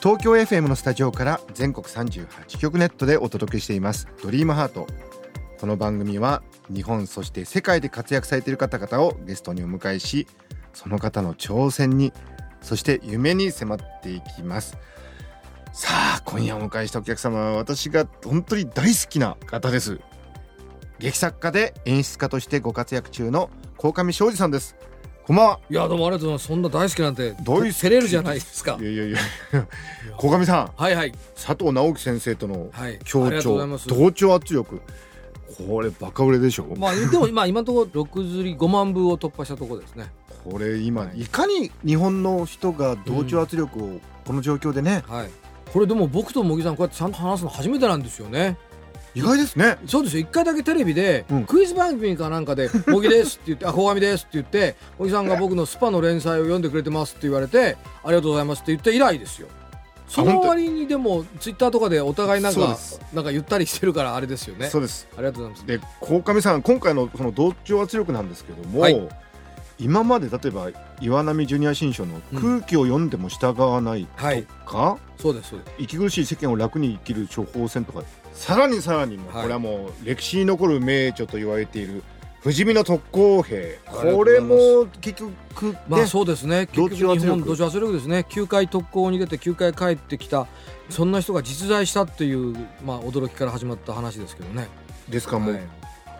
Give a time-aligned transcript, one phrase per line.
[0.00, 4.06] 東京 FM のスタジオから全国38局ネットでお届けしています。
[4.22, 4.86] ドリームハート。
[5.60, 6.40] この番組は
[6.72, 10.28] 日本そして世界で活躍されている方々をゲストにお迎えし
[10.72, 12.12] その方の挑戦に
[12.60, 14.78] そして夢に迫っていきます。
[15.72, 19.98] さあ今夜お迎えしたお客様は私が本当に大好きな方です。
[21.00, 24.76] 劇作家で演出家としてご活躍中の鴻上庄司さんです。
[25.28, 25.60] こんばんは。
[25.68, 26.46] いやどうもありがとうございます。
[26.46, 27.74] そんな大好きなんて大好き。
[27.74, 28.78] 照れるじゃないですか。
[28.80, 29.18] いやいやいや。
[30.16, 30.72] 鴻上さん。
[30.74, 31.12] はいはい。
[31.34, 32.98] 佐藤直樹先生とのはい。
[33.04, 34.80] 協調同調圧力。
[35.68, 40.10] これバカ売れでしょ、まあでも今今のところ6釣り5万部を突破したところですね。
[40.50, 41.20] これ今、はい。
[41.20, 45.30] い、かに日本の人が同調圧力をこの状況でね、はい。
[45.74, 48.56] これでも僕と茂木さんこうやってちゃんと話すの初めてなんですよね
[49.18, 49.78] 意外ですね。
[49.86, 50.22] そうですよ。
[50.22, 51.44] 一回だけテレビで、うん。
[51.44, 59.48] クイズ番組かなんかで「茂木です」って言って「あ鴻上です」って言って茂木さんが僕のスパの連載を読んでくれてますって言われて「ありがとうございます」って言って以来ですよ。
[60.08, 62.78] その割にでもツイッターとかでお互いなんか
[63.12, 64.68] なんか言ったりしてるからあれですよね。
[64.68, 65.06] そうです。
[65.16, 65.66] ありがとうございます。
[65.66, 69.08] で鴻上さん今回のその同調圧力なんですけども、はい。
[69.80, 74.42] 今まで例えば岩波ジュニア新書の「空気を読んでも従わない」はい。
[74.42, 75.72] とか、そうですそうです。
[75.78, 78.02] 息苦しい世間を楽に生きる処方箋とか
[78.38, 79.42] さらにさらにもうはい。
[79.42, 82.04] これはもう歴史に残る名著と言われている
[82.40, 83.80] 不死身の特攻兵。
[83.84, 86.68] これも結局ね、まあそうですね。
[86.72, 88.24] 同結局日本同調圧力ですね。
[88.28, 90.46] 9回特攻に出て9回帰ってきた
[90.88, 94.68] そんな人が実在したっていう、まあ、驚きから始まった話ですけどね。
[95.08, 95.62] ですからもう、はい。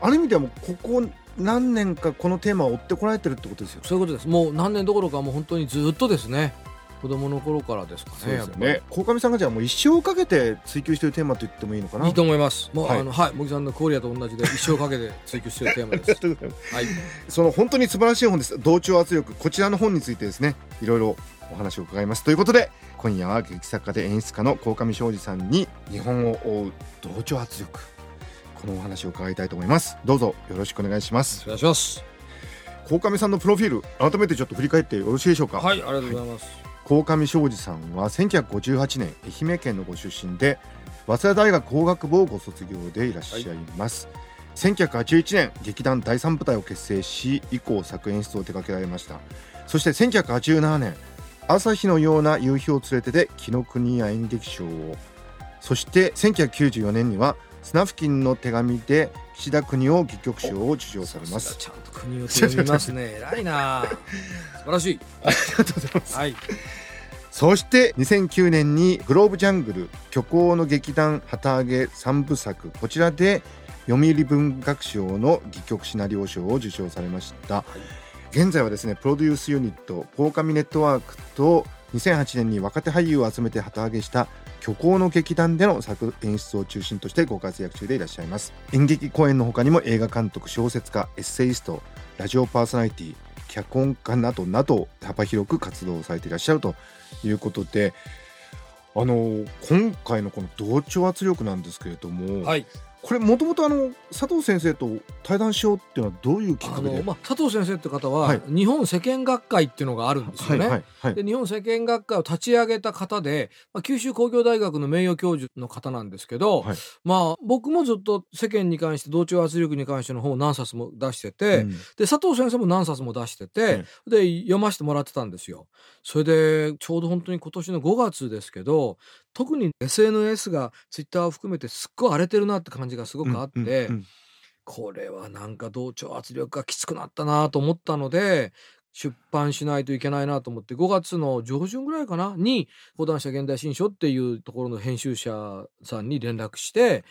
[0.00, 3.80] ある意味ではもうここ何年かこのテーマを追ってこられてるってことですよ。
[3.84, 4.28] そういうことです。
[4.28, 6.52] もう何年どころかもう本当にずっとですね
[7.00, 8.60] 子供の頃からですかねやっぱり。
[8.60, 12.06] ね鴻上さんがじゃあもう一生かけて追求しているテーマと言ってもいいのかな？
[12.06, 12.70] いいと思います。
[12.72, 13.32] もう、はいあのはい。
[13.34, 16.26] 茂木さんのコリアと同じで一生かけて追求しているテーマです。
[16.74, 16.86] はい。
[17.28, 18.58] その本当に素晴らしい本です。
[18.58, 21.16] 同調圧力こちらの本についてですねいろいろ
[21.52, 22.24] お話を伺います。
[22.24, 27.78] ということで今夜は劇作家で演出家の鴻上庄司さんに日本を追う同調圧力
[28.60, 29.96] このお話を伺いたいと思います。
[30.04, 31.44] どうぞよろしくお願いします。
[31.44, 32.04] お願いします。
[32.88, 35.58] 鴻上さんのプロフィール改めてちょっと振り返ってよろしいでしょうか？
[35.58, 36.46] はいありがとうございます、
[36.88, 40.58] 鴻上庄司さんは1958年愛媛県のご出身で
[41.06, 44.08] 早稲田大学工学部をご卒業でいらっしゃいます、
[44.56, 49.20] 1981年劇団第三部隊を結成し以降作演出を手掛けられました。
[49.66, 50.94] そして1987年
[51.46, 54.96] 朝日のような夕日を連れてで紀ノ国屋演劇賞を。
[55.60, 61.56] そして1994年には砂付近の手紙で岸田国夫戯曲賞を受賞されます。
[61.56, 63.16] ちゃんと国を読みますね。
[63.18, 63.86] 偉いな。
[64.58, 65.00] 素晴らしい。
[65.24, 66.16] ありがとうございます。
[66.16, 66.36] はい
[67.38, 73.42] そして2009年にグローブジャングル虚構の劇団旗揚げ三部作こちらで
[73.86, 77.64] 読売文学賞の戯曲シナリオ賞を受賞されました、
[78.32, 84.26] 現在はですねプロデュースユニット鴻上ネットワークと2008年に若手俳優を集めて旗揚げした
[84.60, 88.52] 虚構の劇団での作演出を中心としてご活躍中でいらっしゃいます。
[88.72, 91.84] 演劇公演の他にも映画監督小説家エッセイスト
[92.16, 93.14] ラジオパーソナリティ
[93.48, 96.74] 脚本家などなど幅広く活動されていらっしゃると
[97.24, 97.92] いうことで
[98.94, 102.66] あの今回のこの同調圧力なんですけれども、はい。
[103.00, 107.02] これもともとあの佐藤先生と対談しようっていうのはどういうきっかけで？
[107.02, 108.42] まあ、佐藤先生って方は、はい。
[108.48, 110.84] 日本世間学会っていうのがあるんですよね。
[111.14, 116.76] で日本世間学会を立ち上げた方で、まあ、九州工業大学の名誉教授の方なんですけど、はい。
[117.04, 121.70] まあ僕もずっと世間に関して同調圧力に関しての本を何冊も出してて、うん。
[121.70, 125.68] で佐藤先生も何冊も出してて、で読ませてもらってたんですよ。
[126.02, 128.98] それでちょうど本当に今年の5月ですけど
[129.38, 134.04] 特に SNS がツイッターを含めてすっごい荒れてるなって感じがすごくあって、うんうんうん
[134.70, 138.52] これはなんか同調圧力がきつくなったなと思ったので
[138.92, 142.34] 出版しないといけないなと思って5月の上旬ぐらいかな？
[142.36, 142.68] に
[142.98, 147.02] 講談社現代新書っていうところの編集者さんに連絡して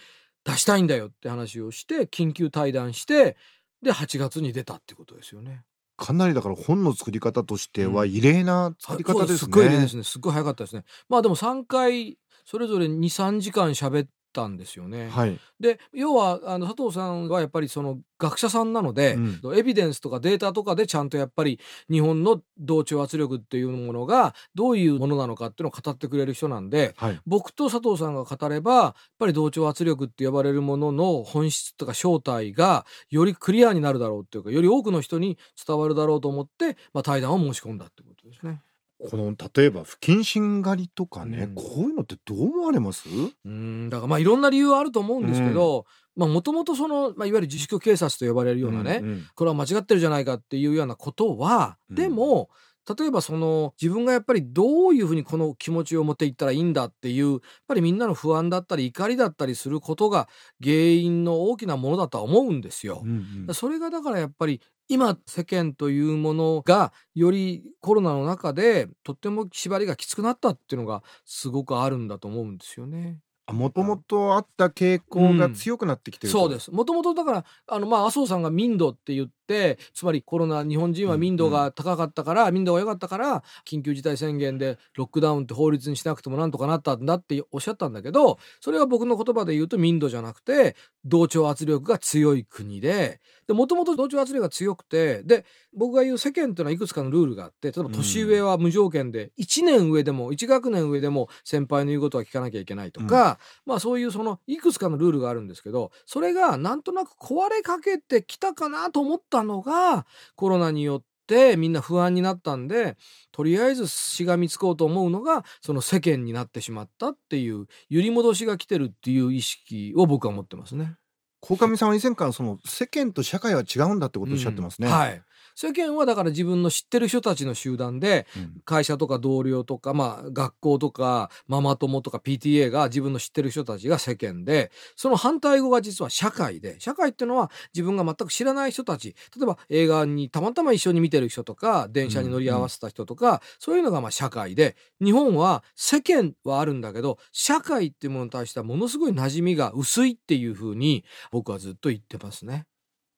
[0.44, 3.38] 出したいんだよって話をして緊急対談して
[3.82, 5.64] で8月に出たってことですよね。
[5.98, 9.34] かなりだから本の作り方としては異例な作り方ですね。
[9.34, 10.84] そうすっごい異例ですねすっごい早かったですね。
[11.10, 15.10] まあでも3回それぞれ23時間喋ったんですよね。
[15.10, 15.40] はい。
[15.60, 21.60] で要はあの佐藤さんはやっぱりその学者さんなので、うんエビデンスとかデータとかでちゃんとやっぱり
[21.90, 27.20] 日本の同調圧力っていうものがどういうものなのかっていうのを語ってくれる人なんではい。
[27.26, 38.62] 僕と佐藤さんが語ればやっぱり同調圧力って呼ばれるものの本質とか正体がよりクリアになるだろうっていうかより多くの人に伝わるだろうと思って、まあ、対談を申し込んだってことですね。
[39.00, 41.56] この例えば不謹慎狩りとかね、うん。
[41.56, 43.08] こういうのってどう思われます？
[43.46, 45.86] うんだからまあいろんな理由はあると思うんですけど
[46.16, 49.26] もともとその、まあ、いわゆる自粛警察と呼ばれるようなね、んん。
[49.36, 51.96] これは間違ってるじゃないかっていうようなことは、うん。
[51.96, 52.50] でも
[52.98, 60.30] 例えばその自分がやっぱりどういうふうにこの気持ちを持っていったらいいんだっていうやっぱりみんなの不安だったり怒りだったりすることが
[60.64, 63.02] 原因の大きなものだとは思うんですよ。
[63.04, 63.54] うんうん。
[63.54, 73.20] それがだからやっぱり今世間というものがよりコロナの中でとっても縛りがきつくなったっていうのがすごくあるんだと思うんですよね。
[73.52, 76.70] もともとあった傾向が強くなってきてると、そうです。
[76.72, 110.06] もともとだからあのまあ麻生さんが民度って言ってつまりコロナ日本人は民度が高かったから、民度が良かったから緊急事態宣言でロックダウンって法律にしなくてもなんとかなったんだっておっしゃったんだけどそれは僕の言葉で言うと民度じゃなくて同調圧力が強い国でもともと同調圧力が強くてで僕が言う世間っていうのはいくつかのルールがあって例えば年上は無条件で1年上でも1学年上でも先輩の言うことは聞かなきゃいけないとか、まあそういうそのいくつかのルールがあるんですけどそれがなんとなく壊れかけてきたかなと思ったのが
[110.36, 112.96] コロナによってみんな不安になったんで
[113.32, 120.96] とりあえずしがみつこうと思うのがその世間になってしまったっていう揺り戻しが来てるっていう意識を僕は持ってますね。
[121.42, 124.88] 鴻上さんは以前からその世間と社会は違うんだってことをおっしゃってますね。
[124.88, 125.22] うんはい
[125.60, 152.66] 世間はだから自分の知ってる人たちの集団でうん会社とか同僚とか、まあ、学校とかママ友とか PTA が自分の知ってる人たちが世間でその反対語が実は社会で社会っていうのは自分が全く知らない人たち例えば映画にたまたま一緒に見てる人とか電車に乗り合わせた人とか、そういうのがまあ社会で日本は世間はあるんだけど社会っていうものに対してはものすごい馴染みが薄いっていうふうに僕はずっと言ってますね。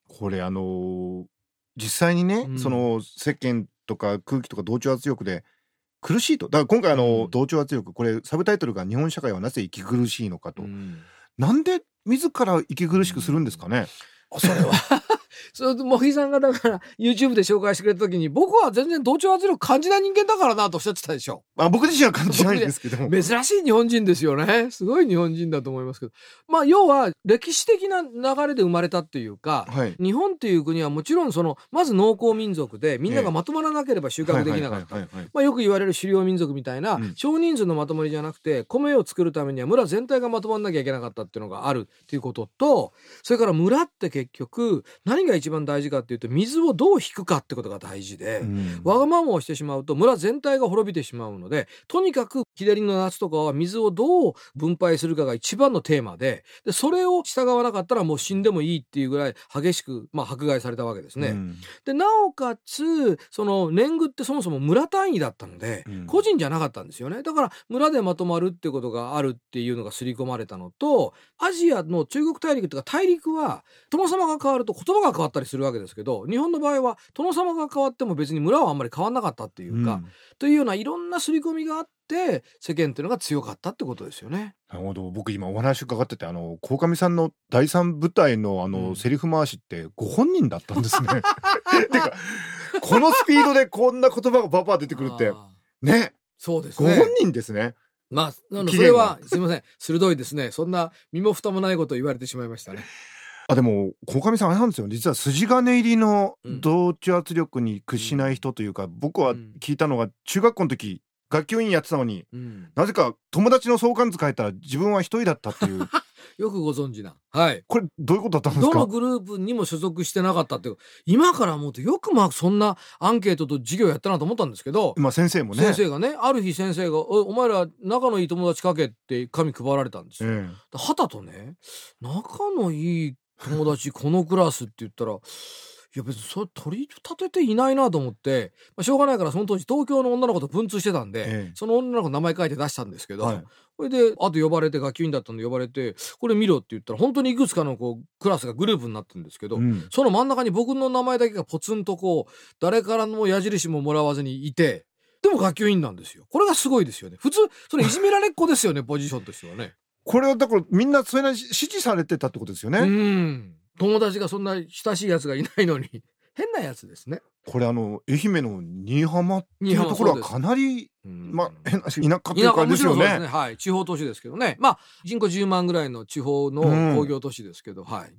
[0.07, 1.23] これあのー
[1.81, 2.59] 実際にね、うん。
[2.59, 5.43] その世間とか空気とか同調圧力で
[6.01, 6.47] 苦しいと。
[6.47, 7.29] だから今回あの、うん。
[7.31, 10.99] 同調圧力これサブタイトルが「日本社会はなぜ息苦しいのかと」うん。
[11.37, 13.87] なんで自ら息苦しくするんですかね、
[14.37, 14.71] それは
[15.53, 21.43] それと茂木さんがだから YouTube で紹介してくれた時に僕は全然同調圧力感じない人間だからなとおっしゃってたでしょ。
[21.55, 23.09] まあ僕自身は感じないんですけども。
[23.09, 24.71] 珍しい日本人ですよね。
[24.71, 26.11] すごい日本人だと思いますけど。
[26.47, 29.95] まあ要は歴史的な流れで生まれたっていうかはい。
[29.99, 34.95] 日本っていう国はもちろんそのまず農耕民族でみんながまとまらなければ収穫できなかった。
[35.33, 37.13] まあ、よく言われる狩猟民族みたいなうん。
[37.15, 42.93] 少人数のまとまりじゃなくて米を作るためには村全体がまとまんなきゃいけなかったっていうのがあるっていうことと
[43.23, 48.39] それから村って結局何が一番大事かっていうと水をどう引くかってことが大事で。
[48.39, 61.29] うんわがままをしてしまうと村全体が滅びてしまうのでとにかく左の夏とかは水をどう分配するかが一番のテーマででそれを従わなかったらもう死んでもいいっていうぐらい激しく、まあ、迫害されたわけですね。
[61.29, 61.55] うん
[61.85, 80.07] でなおかつその年貢ってそもそも村単位だったので、うん個人じゃなかったんですよねだから村でまとまるってことがあるっていうのが刷り込まれたのとアジアの中国大陸とか大陸は殿様が変わると言葉が変わったりするわけですけど日本の場合は殿様が変わっても別に村はあんまり変わんなかったっていうか、うん
[80.37, 84.55] というようないろんな刷り込みがあって世間っていうのが強かったってことですよね。
[84.71, 91.09] なるほど僕今お話伺っててあの鴻上さんの第三部隊のあの、うんセリフ回しってご本人だったんですね。
[91.91, 92.13] てか
[92.81, 95.33] このスピードでこんな言葉がババ出てくるって
[95.81, 96.95] ねそうですね。
[96.95, 97.75] ご本人ですね。
[98.09, 98.41] まあ、そ
[98.81, 102.83] れはすいません鋭いですねそんな身も蓋もないことを言われてしまいましたね。
[103.49, 112.69] あでも鴻上さんあれなんですよ実は筋金入りのうん同調圧力に屈しない人というか、僕は聞いたのが中学校の時学級委員やってたのにうん。
[112.75, 115.87] なぜか友達の相関図書いたら自分は一人だったっていう。
[116.37, 117.15] よくご存知な。
[117.31, 117.63] はい。
[117.67, 118.73] これどういうことだったんですか？
[118.73, 120.77] どのグループにも所属してなかったっていう。
[121.05, 125.63] 今から思うとよくまあそんなアンケートと授業やったなと思ったんですけど、今先生もね。
[125.63, 130.29] 先生がねある日先生がお「お前ら仲のいい友達書け」って紙配られたんですよ。
[130.31, 131.55] えはたとね
[132.01, 135.19] 仲のいい友達このクラスって言ったら
[135.95, 141.51] いや別にそれ取り立てていないなと思って、まあ、しょうがないからその当時東京の女の子と文通してたんで、ええ。
[141.55, 143.43] その女の子の名前書いて出したんですけど、はい。
[143.75, 149.87] それであと呼ばれて学級委員だったんで呼ばれてこれ見ろって言ったら本当にいくつかのこうクラスがグループになってるんですけど、うん。
[149.89, 154.85] その真ん中に僕の名前だけがポツンとこう誰からの矢印ももらわずにいて
[155.23, 156.27] でも学級委員なんですよ。
[156.29, 157.17] これがすごいですよね。
[157.19, 159.73] 普通それいじめられっ子ですよねポジションとしてはね。
[160.09, 162.79] これはだからみんなそれなりに支持されてたってことですよね。
[162.79, 165.87] うん友達がそんな親しいやつがいないのに
[166.33, 167.21] 変なやつですね。
[167.45, 173.19] これあの愛媛の新居浜っていうところはかなりうんまあ変な田舎っていう田か舎あれですよね。
[173.19, 173.27] ね。
[173.27, 173.57] はい。
[173.57, 174.57] 地方都市ですけどね。
[174.59, 178.13] まあ人口10万ぐらいの地方のうん工業都市ですけど、はい。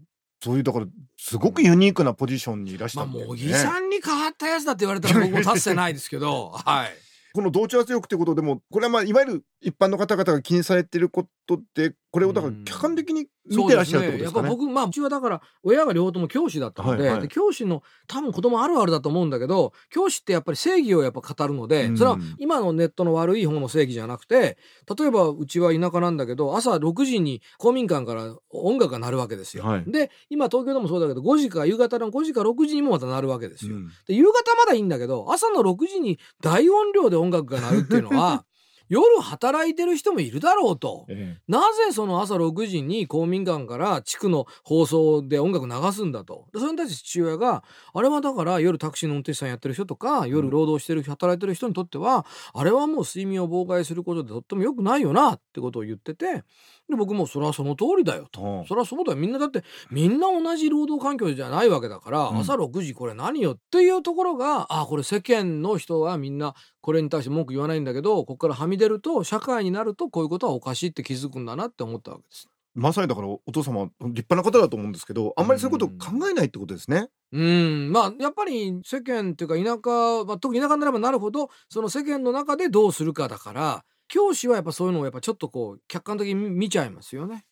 [0.45, 0.87] そういうだから
[1.19, 3.29] すごくユニークなポジションにいらしまあたんだよね。
[3.31, 6.95] もう遺産に変わったやつだって言われたら僕も立ってないですけど、はい。
[7.35, 14.49] この同調圧力ってことでもこれはまあいわゆる一般の方々が気にされていることってこれをだからうん客観的に見てらっしゃるってことですかね。
[14.49, 24.57] やっぱ僕まあうちはだから親が両方とも教師だったので,、はいはいで教師の多分子供あるあるだと思うんだけど教師ってやっぱり正義をやっぱ語るので、うんそれは今のネットの悪い方の正義じゃなくて
[24.99, 29.65] 例えばうちは田舎なんだけど朝6時に公民館から音楽が鳴るわけですよ。
[29.65, 33.77] はいで今東京でもそうだけど5時か夕方の5時か6時にもまた鳴るわけですよ。
[33.77, 38.45] うんで夕方まだいいんだけど朝の6時に大音量で音楽が鳴るっていうのは
[38.91, 41.07] 夜働いてる人もいるだろうと。
[41.09, 46.49] えなぜその朝6時に公民館から地区の放送で音楽流すんだと。
[46.53, 47.63] でそれに対して父親が、
[47.95, 56.43] あれはだから夜タクシーの運転手さんやってる人とか、夜労働してる、働いてる人にとっては、あれはもう睡眠を妨害することでとっても良くないよなってことを言ってて、
[56.89, 58.43] で僕もそれはその通りだよと。
[58.43, 59.19] うんそれはそうだよ。
[59.19, 72.49] みんなだって、みんな同じ労働環境じゃないわけだから、うん朝6時これ何よっていうところが、あ、これ世間の人はみんなこれに対して文句言わないんだけど、ここからはみ出ると、社会になるとこういうことはおかしいって気づくんだなって思ったわけです。
[72.75, 77.09] まさにだからお父様は立派な方だと思うんですけどあんまりそういうことを考えないってことですね。
[77.33, 87.45] うん、まあやっぱり世間っていうか田舎、まあ、特に田舎になればなるほどその世間の中でどうするかだから教師はやっぱそういうのをやっぱちょっとこう客観的に見見ちゃいますよね。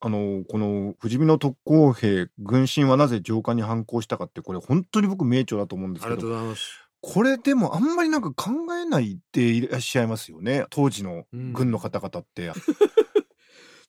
[0.00, 6.85] あのこの不死身の特攻兵軍神はなぜ上官に反抗したかってこれ本当に僕名著だと思うんですけどございます。
[7.00, 10.64] これでもあんまりなんか考えないでいらっしゃいますよね。
[10.70, 12.52] 当時の軍の方々って。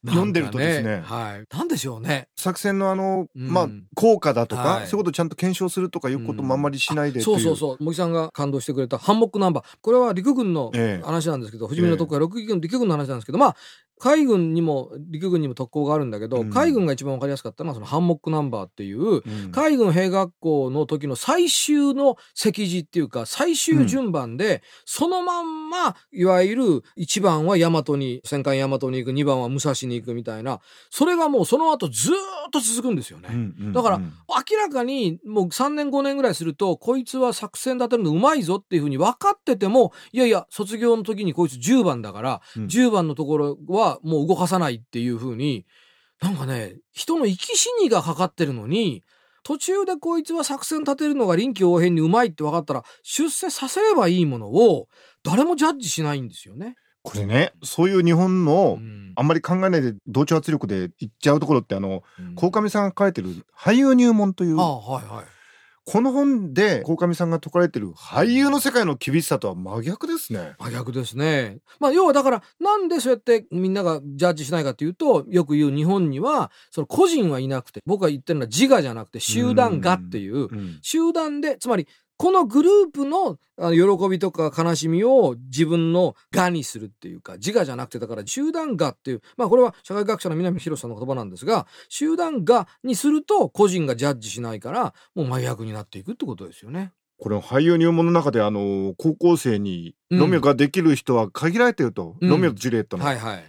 [0.06, 1.02] 読んでるとですね。
[1.04, 1.56] はい。
[1.56, 2.30] なんでしょうね。
[2.36, 3.48] 作戦のあの、うん。
[3.48, 4.88] まあ効果だとか、はい。
[4.88, 7.40] そういうことをちゃんと検証するとかいうこともあんまりしないでそう。
[7.40, 7.78] そううそう。
[7.84, 9.66] 茂木さんが感動してくれたハンモックナンバー。
[9.82, 11.06] これは陸軍のええ。
[11.06, 13.56] 話なんですけど、不死身の特攻は陸軍陸軍の話なんですけどまあ
[14.00, 16.50] 海軍にも陸軍にも特攻があるんだけど、うん。
[16.50, 19.52] 海軍が一番わかりやすかったのはそのハンモックナンバーっていううん。
[19.52, 26.64] 海軍兵学校の時の最終の席次っていうか最終順番で、そのまんまいわゆる
[26.98, 32.16] 1番は大和に戦艦大和に行く2番は武蔵に行くみたいなそれがもうその後ずーっ
[32.52, 33.30] と続くんですよね。
[33.32, 34.14] うんうんだからうん
[34.50, 42.66] 明らかにもう3年5年ぐらいするとこいつは作戦立てるのうまいぞっていうふうに分かっててもいやいや卒業の時にこいつ10番だから、うん。
[42.66, 45.66] 10番のところはもう動かさないっていうふうに
[46.22, 49.04] なんかね人の生き死にがかかってるのに
[49.44, 54.88] 途中でこいつは作戦立てるのが臨機応変にうまいって分かったら出世させればいいものを
[55.24, 56.76] 誰もジャッジしないんですよね。
[57.02, 65.26] これねそういう日本の、うんあんまり考えないで同調圧力でいっちゃうところってあのうん鴻上さんが書かれてる俳優入門というああはいはい。
[65.90, 70.54] この本で鴻上さんが説かれてる俳優の世界の厳しさとは真逆ですね。
[70.60, 71.60] 真逆ですね。
[71.80, 83.38] まあ要はだからなんでそうやってみんながジャッジしないかというとよく言う日本にはその個人はいなくて僕が言ってるのは自我じゃなくて集団がっていううん集団でつまりこのグループの
[83.72, 96.92] 喜びとか悲しみを自分の我にするっていうか自我じゃなくてだから集団我っていうまあこれは社会学者の南博さんの言葉なんですが集団我にすると個人がジャッジしないからもう真逆になっていくってことですよね。
[97.20, 100.20] これ俳優入門の中であの高校生にうん。
[100.20, 102.30] ロミオができる人は限られてると、うん。
[102.30, 103.44] ロミオとジュリエットの、はいはい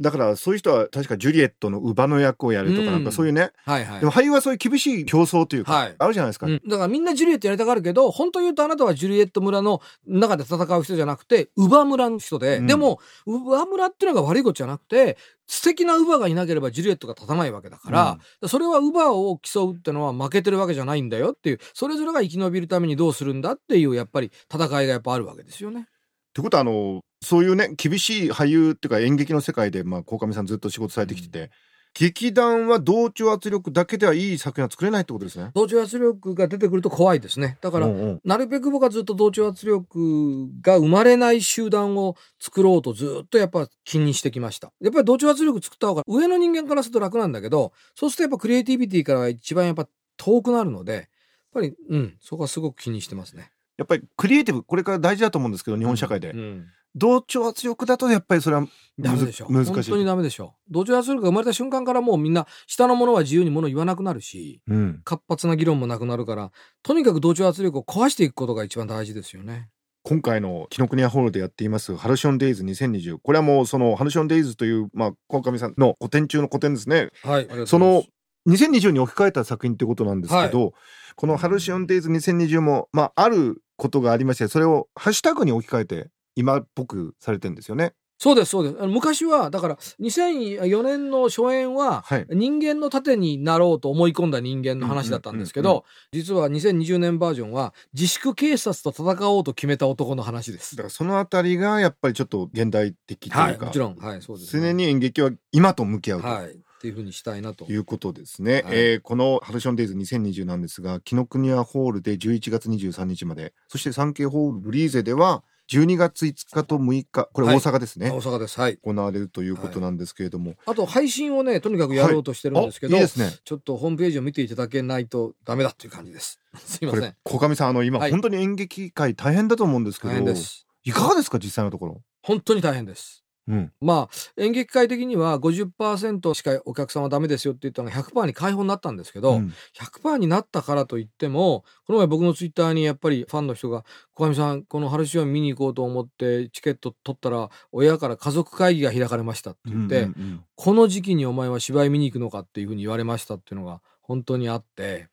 [0.00, 3.04] だからそういう人は確かジュリエットの乳母の役をやるとかうんなん。
[3.04, 4.00] かそういうね、はいはい。
[4.00, 5.94] でも俳優はそういう厳しい競争というか、はい。
[5.98, 12.66] あるじゃないですか、うん、だからみんなジュリエットやりたがるけど本当言うとあなたはジュリエット村の中で戦う人じゃなくて乳母村の人で、うん。
[12.66, 25.88] でも乳母村っていうのが悪いことじゃなくて素敵な乳母がいなければジュリエットが立たないわけだから、それは乳母を競うってのは負けてるわけじゃないんだよっていうそれぞれが生き延びるためにどうするんだっていうやっぱり戦いがやっぱあるわけですよね。
[26.30, 31.50] ってことはあのそういうね厳しい俳優っていうか演劇の世界でまあ鴻上さんずっと仕事されてきてて、
[31.92, 35.50] 劇団は同調圧力だけではいい作品は作れないってことですね。
[35.54, 37.58] 同調圧力が出てくると怖いですね。
[37.60, 44.72] だから、うんうんなるべく僕はずっと同調圧力が生まれない集団を作ろうとずっとやっぱ気にしてきました。
[44.80, 51.06] やっぱり同調圧力作った方が上の人間からすると楽なんだけど、そうするとやっぱクリエイティビティからは一番やっぱ遠くなるので、やっ
[51.54, 53.50] ぱり、うん、そこはすごく気にしてますね。
[53.80, 56.66] やっぱりクリエイティブこれから大事だと思うんですけど日本社会で、うん。
[56.94, 58.66] 同調圧力だとやっぱりそれは
[58.98, 59.46] ダメでしょ。
[59.48, 60.54] 難しい本当にダメでしょ。
[60.68, 66.50] 同調圧力が生まれた瞬間からもうみんな下の者は自由に物言わなくなるし、うん、活発な議論もなくなるから、
[66.82, 69.70] とにかく同調圧力を壊していくことが一番大事ですよね。
[70.02, 77.10] 今回の紀ノ国屋ホールでやっていますハルシオンデイズ2020これはもうそのハルシオンデイズというまあ鴻上さんの古典中の古典ですね。
[77.22, 77.70] はいありがとうございます。
[77.70, 78.04] その
[78.50, 80.74] 2020に置き換えた作品ってことなんですけど、
[81.16, 87.94] このハルシオンデイズ2020もまああることがありましてそれをハッシュタグに置き換えて今っぽくされてるんですよね。
[88.18, 88.86] そうですそうです。
[88.86, 92.26] 昔はだから2004年の初演ははい。
[92.28, 100.76] 人間の盾になろうと思い込んだ人間の話だったんですけど実は2020年バージョンは自粛警察と戦おうと決めた男の話です。
[100.76, 103.96] だからそのあたりがやっぱりちょっと現代的というか、はいもちろん。
[103.96, 106.28] はいそうです、常に演劇は今と向き合うと。
[106.28, 107.70] はいっていうふうにしたいなと。
[107.70, 108.62] いうことですね、はい。
[108.72, 113.52] えーこのハルシオンデイズ2020なんですが紀ノ国屋ホールで11月23日まで。
[113.68, 117.56] そして産経ホールブリーゼでは12月5日と6日これはい。
[117.56, 118.58] 大阪ですね、大阪です。
[118.58, 118.78] はい。
[118.78, 123.30] 行われるということなんですけれども、あと配信をねとにかくやろうとしてるんですけど、あいいですね。
[123.44, 126.40] ちょっとホームページを見ていただけないとダメだっていう感じです。
[126.56, 127.10] すいまこせん。
[127.10, 128.10] れ小上さんあの今、はい。
[128.10, 139.52] 本当に演劇界大変だと思うんですけどいかがですか実際のところ、本当に大変ですうん、まあ演劇界的には50%しかお客さんはダメですよって言ったのが100%に解放になったんですけど、うん。
[139.76, 150.44] 100%になったからといってもこの前僕のツイッターにやっぱりファンの人が「小上さんこの春シオン見に行こうと思ってチケット取ったら親から家族会議が開かれました」って言って、うんうんうん。
[150.54, 155.08] この時期にお前は芝居見に行くのかっていうふうに言われましたっていうのが本当にあって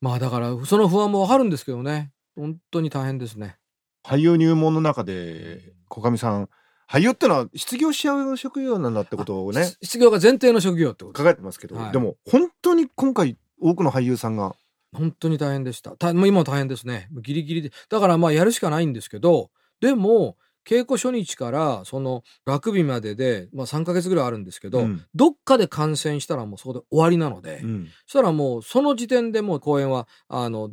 [0.00, 2.12] まあだからその不安もわかるんですけどね。
[2.36, 3.56] 本当に大変ですね。
[4.04, 6.48] 俳優入門の中で小上さん
[6.90, 9.64] 俳優ってのは失業しちゃう職業なんだってことをね。
[9.64, 11.18] し失業が前提の職業ってこと。
[11.18, 11.92] 書かれてますけど、はい。
[11.92, 14.54] でも本当に今回多くの俳優さんが。
[14.94, 15.90] 本当に大変でした。
[15.92, 17.08] たもう今も大変ですね。
[17.20, 17.72] ギリギリで。
[17.90, 25.04] だからまあやるしかないんですけど、でも、稽古初日からその楽日までで、まあ3ヶ月ぐらいあるんですけど、うん。
[25.14, 27.86] どっかで感染したらもうそこで終わりなので、うん。
[28.06, 30.70] そしたらもうその時点でもう公演は、あの、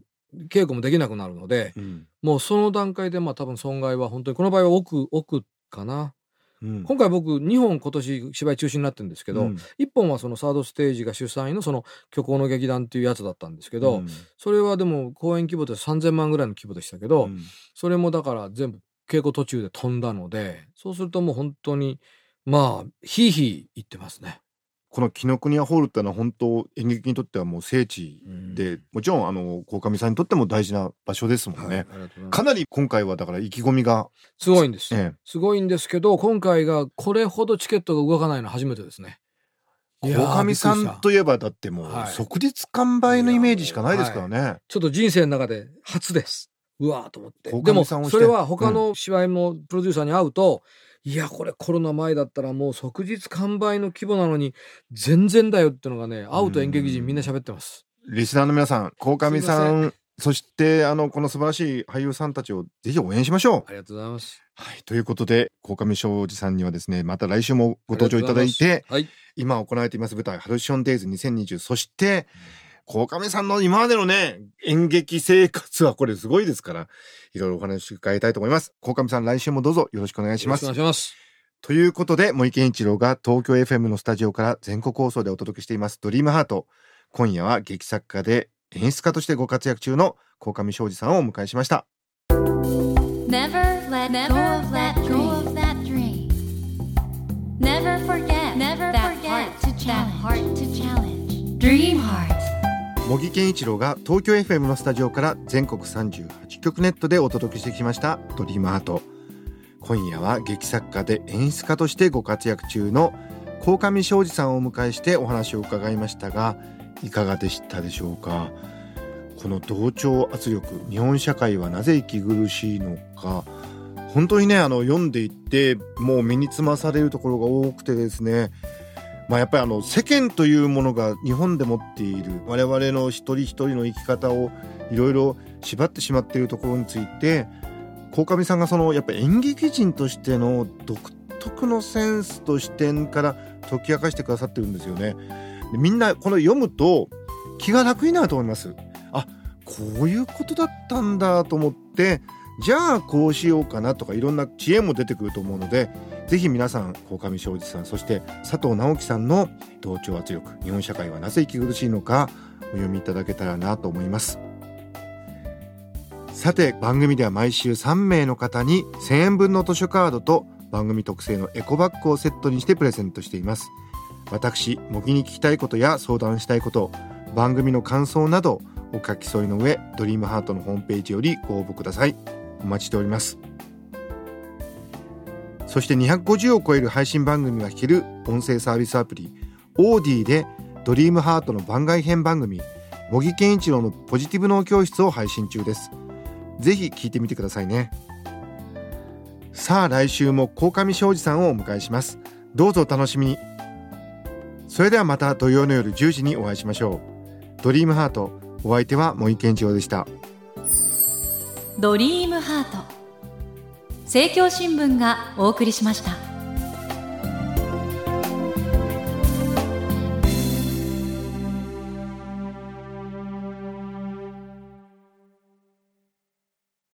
[0.50, 2.08] 稽古もできなくなるので、うん。
[2.22, 6.14] もうその段階でまあ多分損害は本当に、この場合は奥、奥かな。
[6.62, 14.08] うん今回僕2本今年芝居中止になってるんですけど、うん1本はそのサードステージが主催のその虚構の劇団っていうやつだったんですけど、うん
[14.38, 17.40] それはでも公演規模で3000万ぐらいの規模でしたけど、うん
[17.74, 18.80] それもだから全部
[19.10, 22.00] 稽古途中で飛んだのでそうするともう本当に
[22.46, 24.40] まあひいひい言ってますね。
[24.96, 31.86] この紀ノ国屋ホールってのは本当演劇にとってはもう聖地で、もちろんあの鴻上さんにとっても大事な場所ですもんね、はい
[32.32, 35.16] かなり今回はだから意気込みが、すごいんです、ええ。
[35.26, 39.20] すごいんですけど今回がこれほどチケットが動かないのは初めてですね。
[40.02, 42.14] 鴻上さんといえばだってもうはい。
[42.14, 46.55] 即日完売のイメージしかないですからね、ちょっと人生の中で初です。
[46.80, 47.52] うわーと思って。
[47.52, 50.64] 鴻でもそれは他の芝居のプロデューサーに会うと、
[51.04, 54.56] いやこれコロナ前だったらもう即日完売の規模なのに
[54.92, 57.86] 全然だよってのがね会うと演劇人みんな喋ってます。
[58.12, 64.42] リスナーの皆さん鴻上さんそしてあのこの素晴らしい俳優さんたちをぜひ応援しましょうありがとうございます。
[64.56, 69.08] はい、ということで鴻上庄司さんにはですねまた来週もご登場いただいてはい。
[69.36, 72.26] 今行われています舞台「ハルシオンデイズ2020」そして
[72.86, 76.88] 鴻上さんの今までのね演劇生活はこれすごいですから
[77.34, 81.16] いろいろお話伺いたいと思います鴻上さん来週もどうぞよろしくお願いしよろしますくお願いします。
[81.62, 86.68] ということで森健一郎が東京 FM のスタジオから全国放送でお届けしています「ドリームハート
[87.10, 91.88] 今夜は劇作家で演出家としてご活躍中の鴻上庄司さんをお迎えしました
[93.28, 96.30] Never let go of that dream.
[97.60, 101.60] Never forget Never that forget heart to that heart to challenge.
[101.60, 102.35] Dream Heart.
[103.08, 109.02] 茂木健一郎が東京 FM のスタジオから全国38局ネットでお届けしてきました「ドリームアート」
[109.80, 113.14] 今夜は劇作家で演出家としてご活躍中の
[113.62, 116.58] 鴻上庄司さんをお迎えしてお話を伺いましたが
[117.04, 118.50] いかがでしたでしょうか？
[119.42, 123.44] この同調圧力日本社会はなぜ息苦しいのか？
[124.14, 128.50] 本当にねあの読んでいってもう身につまされるところが多くてですね
[129.28, 134.52] まあ、やっぱりあの世間というものが日本で持っている我々の一人一人の生き方を
[134.92, 137.48] いろいろ縛ってしまっているところについて
[138.12, 141.00] 鴻上さんがそのやっぱ演劇人としての独
[141.40, 143.36] 特のセンスと視点から
[143.70, 145.16] 解き明かしてくださってるんですよね。
[145.74, 147.10] みんなこの読むと
[147.58, 148.74] 気が楽になると思います。
[149.12, 149.28] あ
[149.66, 152.22] こういうことだったんだと思って
[152.62, 155.90] じゃあこうしようかなとかいろんな知恵も出てくると思うので
[156.28, 159.50] ぜひ皆さん鴻上庄司さんそして佐藤直樹さんの
[159.82, 162.30] 同調圧力日本社会はなぜ息苦しいのか
[162.62, 164.40] お読みいただけたらなと思います。
[166.34, 173.70] さて番組では毎週3名の方に1000円分の図書カードと番組特製のエコバッグをセットにしてプレゼントしています。
[174.32, 176.92] 私模擬に聞きたいことや相談したいこと
[177.36, 178.62] 番組の感想など
[178.92, 182.16] お書き添えの上ドリームハートのホームページよりご応募ください。
[182.62, 183.38] お待ちしております。
[185.76, 189.34] そして250を超える配信番組が聞ける音声サービスアプリ
[189.78, 190.48] オーディで
[190.86, 192.62] ドリームハートの番外編番組
[193.12, 195.92] 茂木健一郎のポジティブ脳教室を配信中です。
[196.62, 197.92] ぜひ聞いてみてくださいね。
[199.52, 202.20] さあ来週も鴻上庄司さんをお迎えします。
[202.56, 203.38] どうぞお楽しみに。
[204.70, 207.02] それではまた土曜の夜10時にお会いしましょ
[207.60, 207.62] う。
[207.62, 210.08] ドリームハートお相手は茂木健一郎でした。
[211.80, 213.05] ドリームハート。
[214.16, 216.35] 政教新聞がお送りしました。